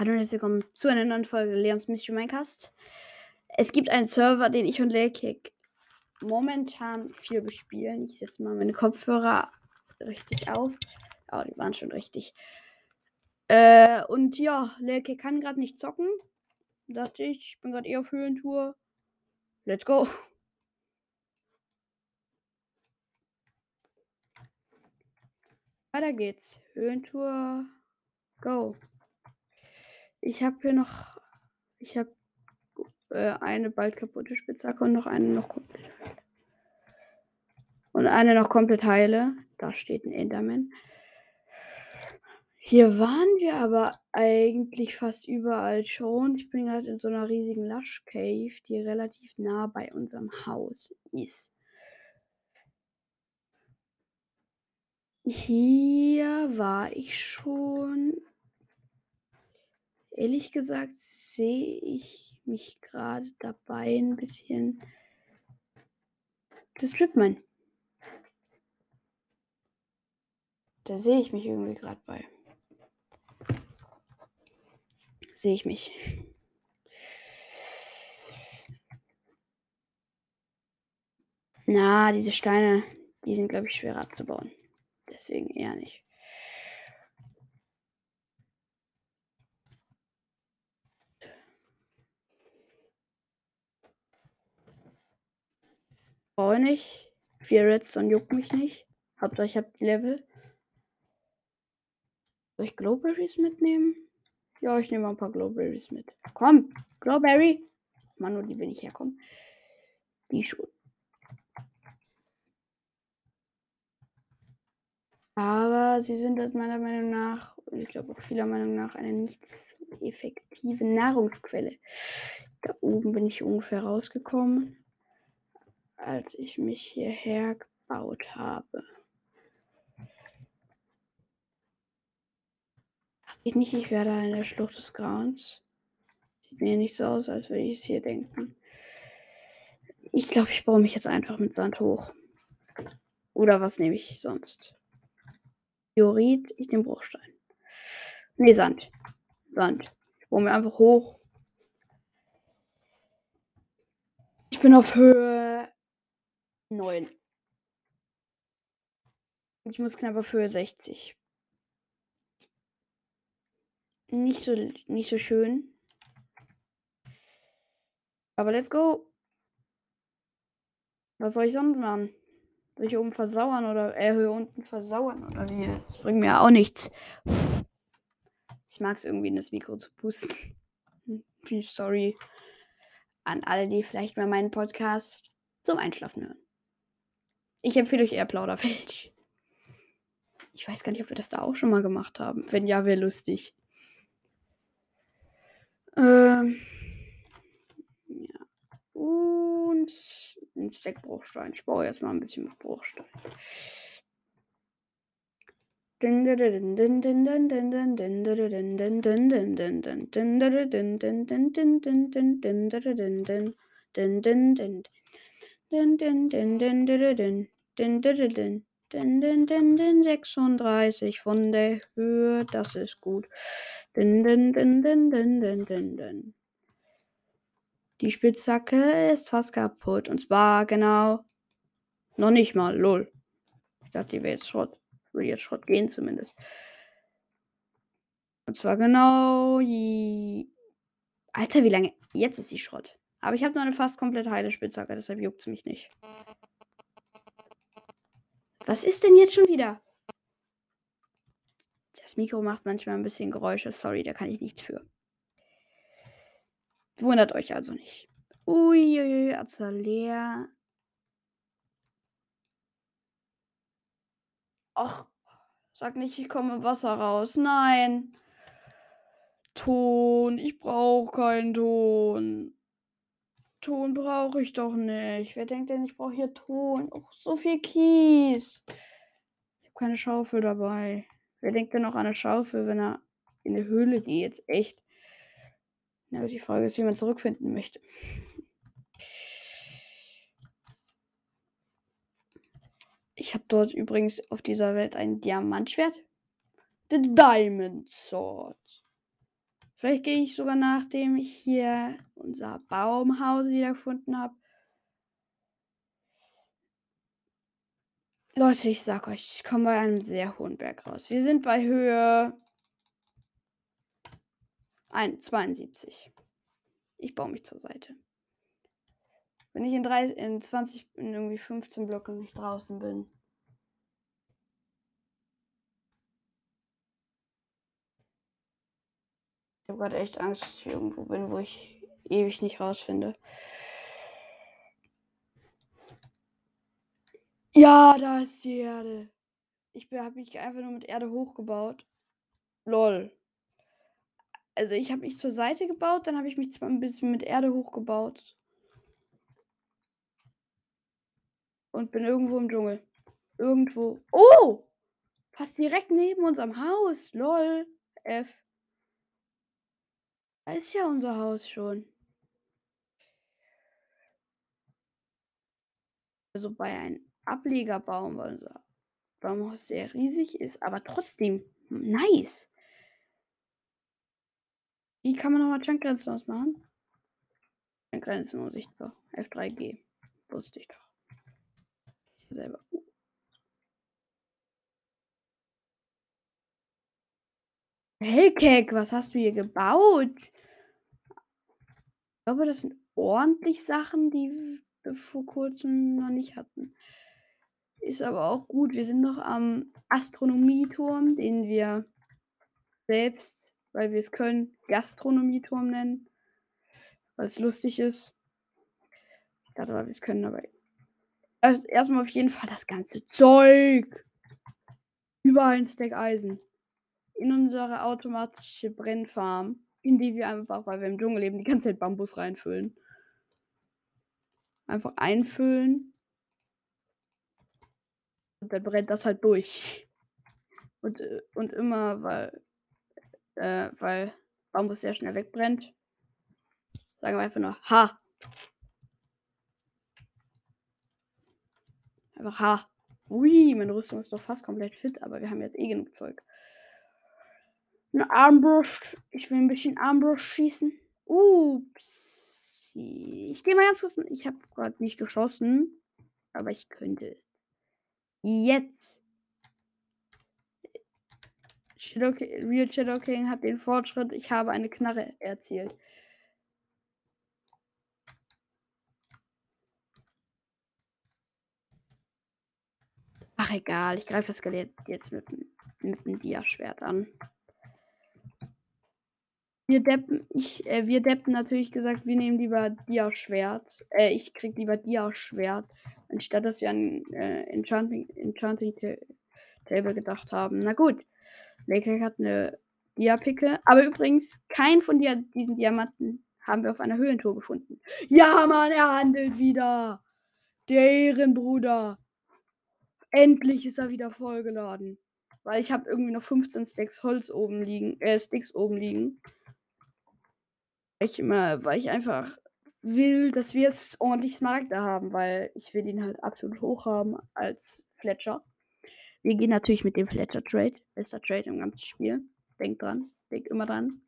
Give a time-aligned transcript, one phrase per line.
[0.00, 2.72] Hallo und herzlich willkommen zu einer neuen Folge Leons Mystery Minecast.
[3.58, 5.52] Es gibt einen Server, den ich und Lekick
[6.22, 8.06] momentan viel bespielen.
[8.06, 9.52] Ich setze mal meine Kopfhörer
[10.00, 10.72] richtig auf.
[11.30, 12.32] Oh, die waren schon richtig.
[13.48, 16.08] Äh, und ja, Lekick kann gerade nicht zocken.
[16.88, 18.76] Dachte ich, ich bin gerade eher auf Höhentour.
[19.66, 20.08] Let's go.
[25.92, 26.62] Weiter geht's.
[26.72, 27.66] Höhentour.
[28.40, 28.74] Go.
[30.20, 31.18] Ich habe hier noch.
[31.78, 32.14] Ich habe
[33.10, 36.16] äh, eine bald kaputte Spitzhacke und noch eine noch komplett heile.
[37.92, 39.34] Und eine noch komplett heile.
[39.58, 40.72] Da steht ein Enderman.
[42.62, 46.36] Hier waren wir aber eigentlich fast überall schon.
[46.36, 50.94] Ich bin gerade in so einer riesigen Lush Cave, die relativ nah bei unserem Haus
[51.10, 51.52] ist.
[55.24, 58.14] Hier war ich schon.
[60.10, 64.82] Ehrlich gesagt sehe ich mich gerade dabei ein bisschen.
[66.74, 67.42] Das Stripmine.
[70.84, 72.26] Da sehe ich mich irgendwie gerade bei.
[75.34, 75.92] Sehe ich mich.
[81.66, 82.82] Na, diese Steine,
[83.24, 84.50] die sind, glaube ich, schwer abzubauen.
[85.08, 86.02] Deswegen eher nicht.
[96.40, 97.12] Brauche nicht.
[97.40, 98.86] Vier Redstone juckt mich nicht.
[99.20, 100.24] Hauptsache ich habe die Level.
[102.56, 103.94] Soll ich Glowberries mitnehmen?
[104.62, 106.16] Ja, ich nehme ein paar Glowberries mit.
[106.32, 107.68] Komm, Glowberry.
[108.16, 109.20] Mann, nur die will ich herkommen.
[110.30, 110.66] Die schon.
[115.34, 119.12] Aber sie sind halt meiner Meinung nach, und ich glaube auch vieler Meinung nach, eine
[119.12, 119.46] nicht
[120.00, 121.76] effektive Nahrungsquelle.
[122.62, 124.79] Da oben bin ich ungefähr rausgekommen
[126.00, 128.84] als ich mich hierher gebaut habe.
[133.26, 135.62] Dachte ich nicht, ich werde in der Schlucht des Grauens.
[136.48, 138.56] Sieht mir nicht so aus, als würde ich es hier denken.
[140.12, 142.12] Ich glaube, ich baue mich jetzt einfach mit Sand hoch.
[143.32, 144.74] Oder was nehme ich sonst?
[145.96, 147.32] Diorit, ich nehme Bruchstein.
[148.36, 148.90] Nee, Sand.
[149.50, 149.92] Sand.
[150.18, 151.20] Ich baue mir einfach hoch.
[154.50, 155.59] Ich bin auf Höhe
[156.70, 157.10] 9.
[159.64, 161.16] Ich muss knapp auf Höhe 60.
[164.08, 164.54] Nicht so,
[164.86, 165.74] nicht so schön.
[168.36, 169.06] Aber let's go.
[171.18, 172.14] Was soll ich sonst machen?
[172.70, 175.66] Soll ich oben versauern oder äh, hier unten versauern oder wie?
[175.86, 176.90] Das bringt mir auch nichts.
[178.70, 180.56] Ich mag es irgendwie in das Mikro zu pusten.
[181.62, 182.16] Sorry
[183.24, 185.30] an alle, die vielleicht mal meinen Podcast
[185.62, 186.38] zum Einschlafen hören.
[187.62, 189.12] Ich empfehle euch eher Plauderfeld.
[190.52, 192.44] Ich weiß gar nicht, ob wir das da auch schon mal gemacht haben.
[192.50, 193.54] Wenn ja, wäre lustig.
[195.96, 196.60] Ähm,
[198.06, 198.40] ja.
[198.92, 199.90] Und
[200.56, 201.52] ein Stack Bruchstein.
[201.52, 203.06] Ich baue jetzt mal ein bisschen mit Bruchstein.
[215.70, 221.52] Den, den, den, den, den, den, den, den, den, den, den, den, den, 36 von
[221.52, 223.28] der Höhe, das ist gut.
[223.94, 226.34] Den, den, den, den, den, den, den, den.
[228.00, 230.08] Die Spitzhacke ist fast kaputt.
[230.08, 231.24] Und zwar genau.
[232.16, 233.12] Noch nicht mal, lol.
[233.84, 234.76] Ich dachte, die wäre jetzt Schrott.
[235.12, 236.34] Würde jetzt Schrott gehen zumindest.
[238.46, 239.58] Und zwar genau.
[241.32, 241.92] Alter, wie lange?
[242.12, 242.99] Jetzt ist sie Schrott.
[243.20, 245.90] Aber ich habe noch eine fast komplett heile Spitzhacke, deshalb juckt es mich nicht.
[248.66, 249.80] Was ist denn jetzt schon wieder?
[252.02, 253.72] Das Mikro macht manchmal ein bisschen Geräusche.
[253.72, 254.84] Sorry, da kann ich nichts für.
[256.96, 258.08] Wundert euch also nicht.
[258.46, 260.48] Uiuiui, Azalea.
[264.74, 265.06] Ach,
[265.72, 267.36] sag nicht, ich komme im Wasser raus.
[267.36, 268.16] Nein.
[269.54, 272.59] Ton, ich brauche keinen Ton.
[273.60, 275.36] Ton brauche ich doch nicht.
[275.36, 276.90] Wer denkt denn, ich brauche hier Ton?
[276.92, 278.62] Och, so viel Kies.
[279.60, 281.06] Ich habe keine Schaufel dabei.
[281.40, 283.02] Wer denkt denn noch an eine Schaufel, wenn er
[283.42, 284.42] in eine Höhle geht?
[284.46, 284.82] Echt?
[286.08, 287.80] Na, die Frage ist, wie man zurückfinden möchte.
[293.14, 296.02] Ich habe dort übrigens auf dieser Welt ein Diamantschwert.
[296.90, 298.56] The Diamond Sword.
[299.80, 304.34] Vielleicht gehe ich sogar, nachdem ich hier unser Baumhaus wiedergefunden habe.
[308.36, 311.08] Leute, ich sag euch, ich komme bei einem sehr hohen Berg raus.
[311.08, 312.38] Wir sind bei Höhe
[314.90, 316.12] 72.
[316.98, 317.96] Ich baue mich zur Seite.
[319.54, 323.10] Wenn ich in, 30, in 20, in irgendwie 15 Blöcken nicht draußen bin.
[329.70, 333.14] Habe gerade echt Angst, dass ich irgendwo bin, wo ich ewig nicht rausfinde.
[337.54, 339.10] Ja, da ist die Erde.
[339.72, 341.86] Ich habe mich einfach nur mit Erde hochgebaut.
[342.64, 343.16] Lol.
[344.54, 347.22] Also ich habe mich zur Seite gebaut, dann habe ich mich zwar ein bisschen mit
[347.22, 348.36] Erde hochgebaut.
[351.72, 352.86] Und bin irgendwo im Dschungel.
[353.38, 354.00] Irgendwo.
[354.12, 354.64] Oh!
[355.32, 357.12] Fast direkt neben unserem Haus.
[357.14, 357.66] Lol.
[358.02, 358.39] F.
[360.56, 361.84] Ist ja unser Haus schon.
[366.32, 368.62] Also bei einem Ablegerbaum, weil unser
[369.20, 372.50] Baumhaus sehr riesig ist, aber trotzdem nice.
[375.02, 376.62] Wie kann man nochmal Chunkgrenzen ausmachen?
[377.90, 378.94] Chunkgrenzen unsichtbar.
[379.12, 379.82] F3G.
[380.28, 380.88] Wusste ich doch.
[382.16, 382.60] Ich selber.
[388.02, 390.14] Hellcake, was hast du hier gebaut?
[392.30, 394.30] Glaube, das sind ordentlich Sachen, die
[394.84, 396.76] wir vor kurzem noch nicht hatten.
[397.80, 398.72] Ist aber auch gut.
[398.72, 401.86] Wir sind noch am Astronomieturm, den wir
[402.86, 406.08] selbst, weil wir es können, Gastronomieturm nennen.
[407.16, 408.14] Weil es lustig ist.
[409.46, 410.40] Ich dachte, weil wir es können, aber.
[411.40, 414.06] Also erstmal auf jeden Fall das ganze Zeug.
[415.24, 416.38] Über ein Stack Eisen.
[417.16, 419.66] In unsere automatische Brennfarm.
[419.82, 422.76] In die wir einfach, weil wir im Dschungel leben, die ganze Zeit Bambus reinfüllen.
[424.66, 425.90] Einfach einfüllen
[428.40, 429.88] und dann brennt das halt durch.
[430.80, 432.42] Und, äh, und immer, weil,
[433.34, 434.14] äh, weil
[434.52, 435.74] Bambus sehr schnell wegbrennt,
[437.00, 438.00] sagen wir einfach nur Ha.
[442.14, 442.70] Einfach Ha.
[443.10, 446.22] Ui, meine Rüstung ist doch fast komplett fit, aber wir haben jetzt eh genug Zeug.
[447.92, 448.96] Eine Armbrust.
[449.10, 450.72] Ich will ein bisschen Armbrust schießen.
[451.04, 452.72] Ups.
[452.74, 453.98] Ich gehe mal ganz kurz.
[454.08, 455.80] Ich habe gerade nicht geschossen,
[456.32, 457.16] aber ich könnte
[458.22, 459.00] Jetzt.
[461.78, 464.12] Shadow King, Real Shadow King hat den Fortschritt.
[464.12, 465.74] Ich habe eine Knarre erzielt.
[473.36, 475.24] Ach egal, ich greife das Skelett jetzt mit,
[475.80, 477.06] mit dem Dia-Schwert an.
[479.70, 483.86] Wir deppen, ich, äh, wir deppen natürlich gesagt, wir nehmen lieber Dia-Schwert.
[483.90, 485.64] Äh, ich krieg lieber Dia-Schwert,
[486.08, 488.74] anstatt dass wir an äh, Enchanting, Enchanting
[489.66, 490.58] Table gedacht haben.
[490.58, 491.04] Na gut.
[491.66, 492.58] Lakek hat eine
[492.98, 493.60] Dia-Picke.
[493.64, 497.80] Aber übrigens, kein von Dia diesen Diamanten haben wir auf einer Höhlentour gefunden.
[498.08, 500.02] Ja, Mann, er handelt wieder.
[500.68, 502.00] Der Ehrenbruder.
[503.12, 504.98] Endlich ist er wieder vollgeladen.
[505.44, 509.20] Weil ich habe irgendwie noch 15 Stacks Holz oben liegen, äh, Sticks oben liegen.
[511.02, 512.36] Ich immer, weil ich einfach
[512.82, 517.16] will, dass wir jetzt ordentlich Smaragde haben, weil ich will ihn halt absolut hoch haben
[517.32, 518.44] als Fletcher.
[519.22, 520.74] Wir gehen natürlich mit dem Fletcher Trade.
[520.94, 522.20] Bester Trade im ganzen Spiel.
[522.58, 523.10] Denkt dran.
[523.30, 524.02] Denkt immer dran.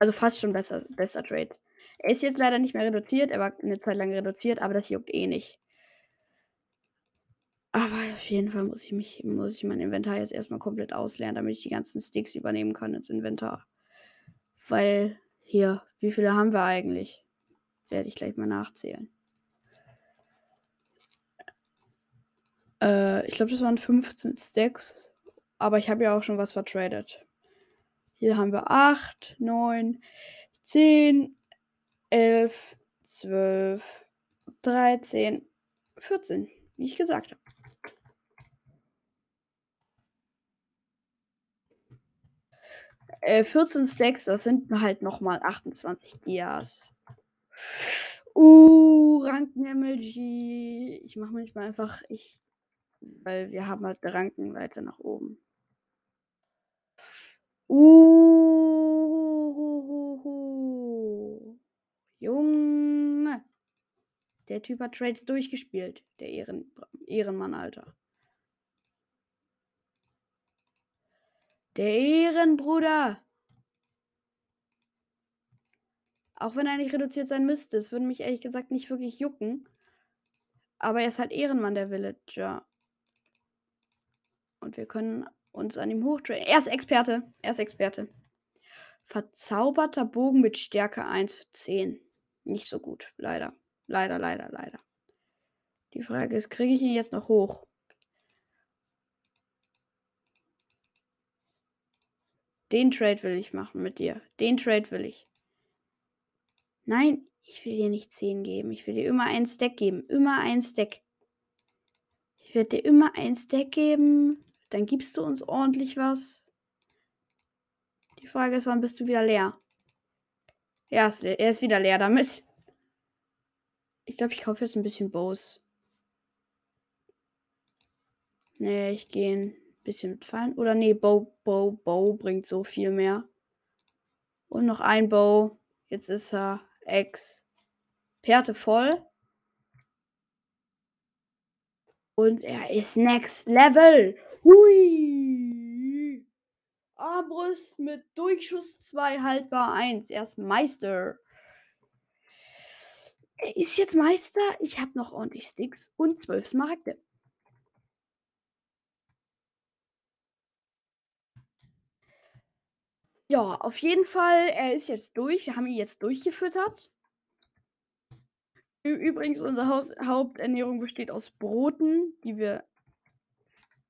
[0.00, 1.50] Also fast schon besser, bester Trade.
[1.98, 3.30] Er ist jetzt leider nicht mehr reduziert.
[3.30, 5.60] Er war eine Zeit lang reduziert, aber das juckt eh nicht.
[7.70, 11.36] Aber auf jeden Fall muss ich mich, muss ich mein Inventar jetzt erstmal komplett auslernen,
[11.36, 13.64] damit ich die ganzen Sticks übernehmen kann ins Inventar.
[14.70, 17.24] Weil hier, wie viele haben wir eigentlich?
[17.88, 19.12] Werde ich gleich mal nachzählen.
[22.80, 25.10] Äh, ich glaube, das waren 15 Stacks.
[25.58, 27.26] Aber ich habe ja auch schon was vertradet.
[28.18, 30.02] Hier haben wir 8, 9,
[30.62, 31.36] 10,
[32.10, 34.06] 11, 12,
[34.62, 35.46] 13,
[35.98, 37.40] 14, wie ich gesagt habe.
[43.20, 46.94] Äh, 14 Stacks, das sind halt nochmal 28 Dias.
[48.34, 51.02] Uh, Ranken MLG.
[51.04, 52.40] Ich mache manchmal einfach, ich,
[53.00, 55.38] weil wir haben halt Ranken weiter nach oben.
[57.68, 58.30] Uh,
[62.18, 63.44] Junge.
[64.48, 66.02] Der Typ hat Trades durchgespielt.
[66.20, 66.72] Der Ehren,
[67.06, 67.94] Ehrenmann, Alter.
[71.76, 73.22] Der Ehrenbruder.
[76.34, 77.76] Auch wenn er nicht reduziert sein müsste.
[77.76, 79.68] Es würde mich ehrlich gesagt nicht wirklich jucken.
[80.78, 82.66] Aber er ist halt Ehrenmann, der Villager.
[84.60, 86.46] Und wir können uns an ihm hochtrainen.
[86.46, 87.22] Er ist Experte.
[87.42, 88.08] Er ist Experte.
[89.04, 92.00] Verzauberter Bogen mit Stärke 1 für 10.
[92.44, 93.12] Nicht so gut.
[93.16, 93.54] Leider.
[93.86, 94.78] Leider, leider, leider.
[95.94, 97.66] Die Frage ist, kriege ich ihn jetzt noch hoch?
[102.72, 104.20] Den Trade will ich machen mit dir.
[104.38, 105.26] Den Trade will ich.
[106.84, 108.70] Nein, ich will dir nicht 10 geben.
[108.70, 110.06] Ich will dir immer einen Stack geben.
[110.08, 111.00] Immer einen Stack.
[112.36, 114.44] Ich werde dir immer einen Stack geben.
[114.70, 116.46] Dann gibst du uns ordentlich was.
[118.20, 119.58] Die Frage ist, wann bist du wieder leer?
[120.90, 122.44] Ja, er ist wieder leer damit.
[124.04, 125.60] Ich glaube, ich kaufe jetzt ein bisschen Bows.
[128.58, 130.54] Nee, ich gehe bisschen mit Fallen.
[130.54, 133.24] Oder nee, Bow, Bow, Bow bringt so viel mehr.
[134.48, 135.58] Und noch ein Bow.
[135.88, 137.44] Jetzt ist er Ex.
[138.22, 139.04] Perte voll.
[142.14, 144.16] Und er ist Next Level.
[144.44, 146.26] Hui.
[146.96, 150.10] Armbrust mit Durchschuss 2 haltbar 1.
[150.10, 151.18] Er ist Meister.
[153.38, 154.42] Er ist jetzt Meister.
[154.60, 156.98] Ich habe noch ordentlich Sticks und 12 Smaragde.
[163.30, 165.46] Ja, auf jeden Fall, er ist jetzt durch.
[165.46, 166.90] Wir haben ihn jetzt durchgefüttert.
[168.82, 172.64] Übrigens, unsere Haus Haupternährung besteht aus Broten, die wir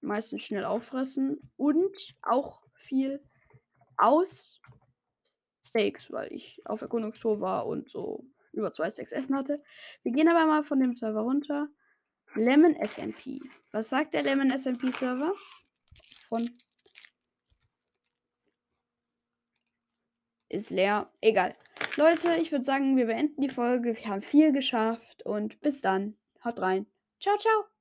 [0.02, 1.40] meistens schnell auffressen.
[1.56, 3.25] Und auch viel
[3.97, 4.61] aus
[5.66, 9.62] Steaks, weil ich auf Erkundungstour war und so über zwei Steaks essen hatte.
[10.02, 11.70] Wir gehen aber mal von dem Server runter.
[12.35, 13.40] Lemon SMP.
[13.73, 15.32] Was sagt der Lemon SMP Server?
[16.28, 16.50] Von
[20.50, 21.11] ist leer.
[21.21, 21.54] Egal.
[21.97, 23.97] Leute, ich würde sagen, wir beenden die Folge.
[23.97, 26.16] Wir haben viel geschafft und bis dann.
[26.45, 26.87] Haut rein.
[27.19, 27.79] Ciao, ciao.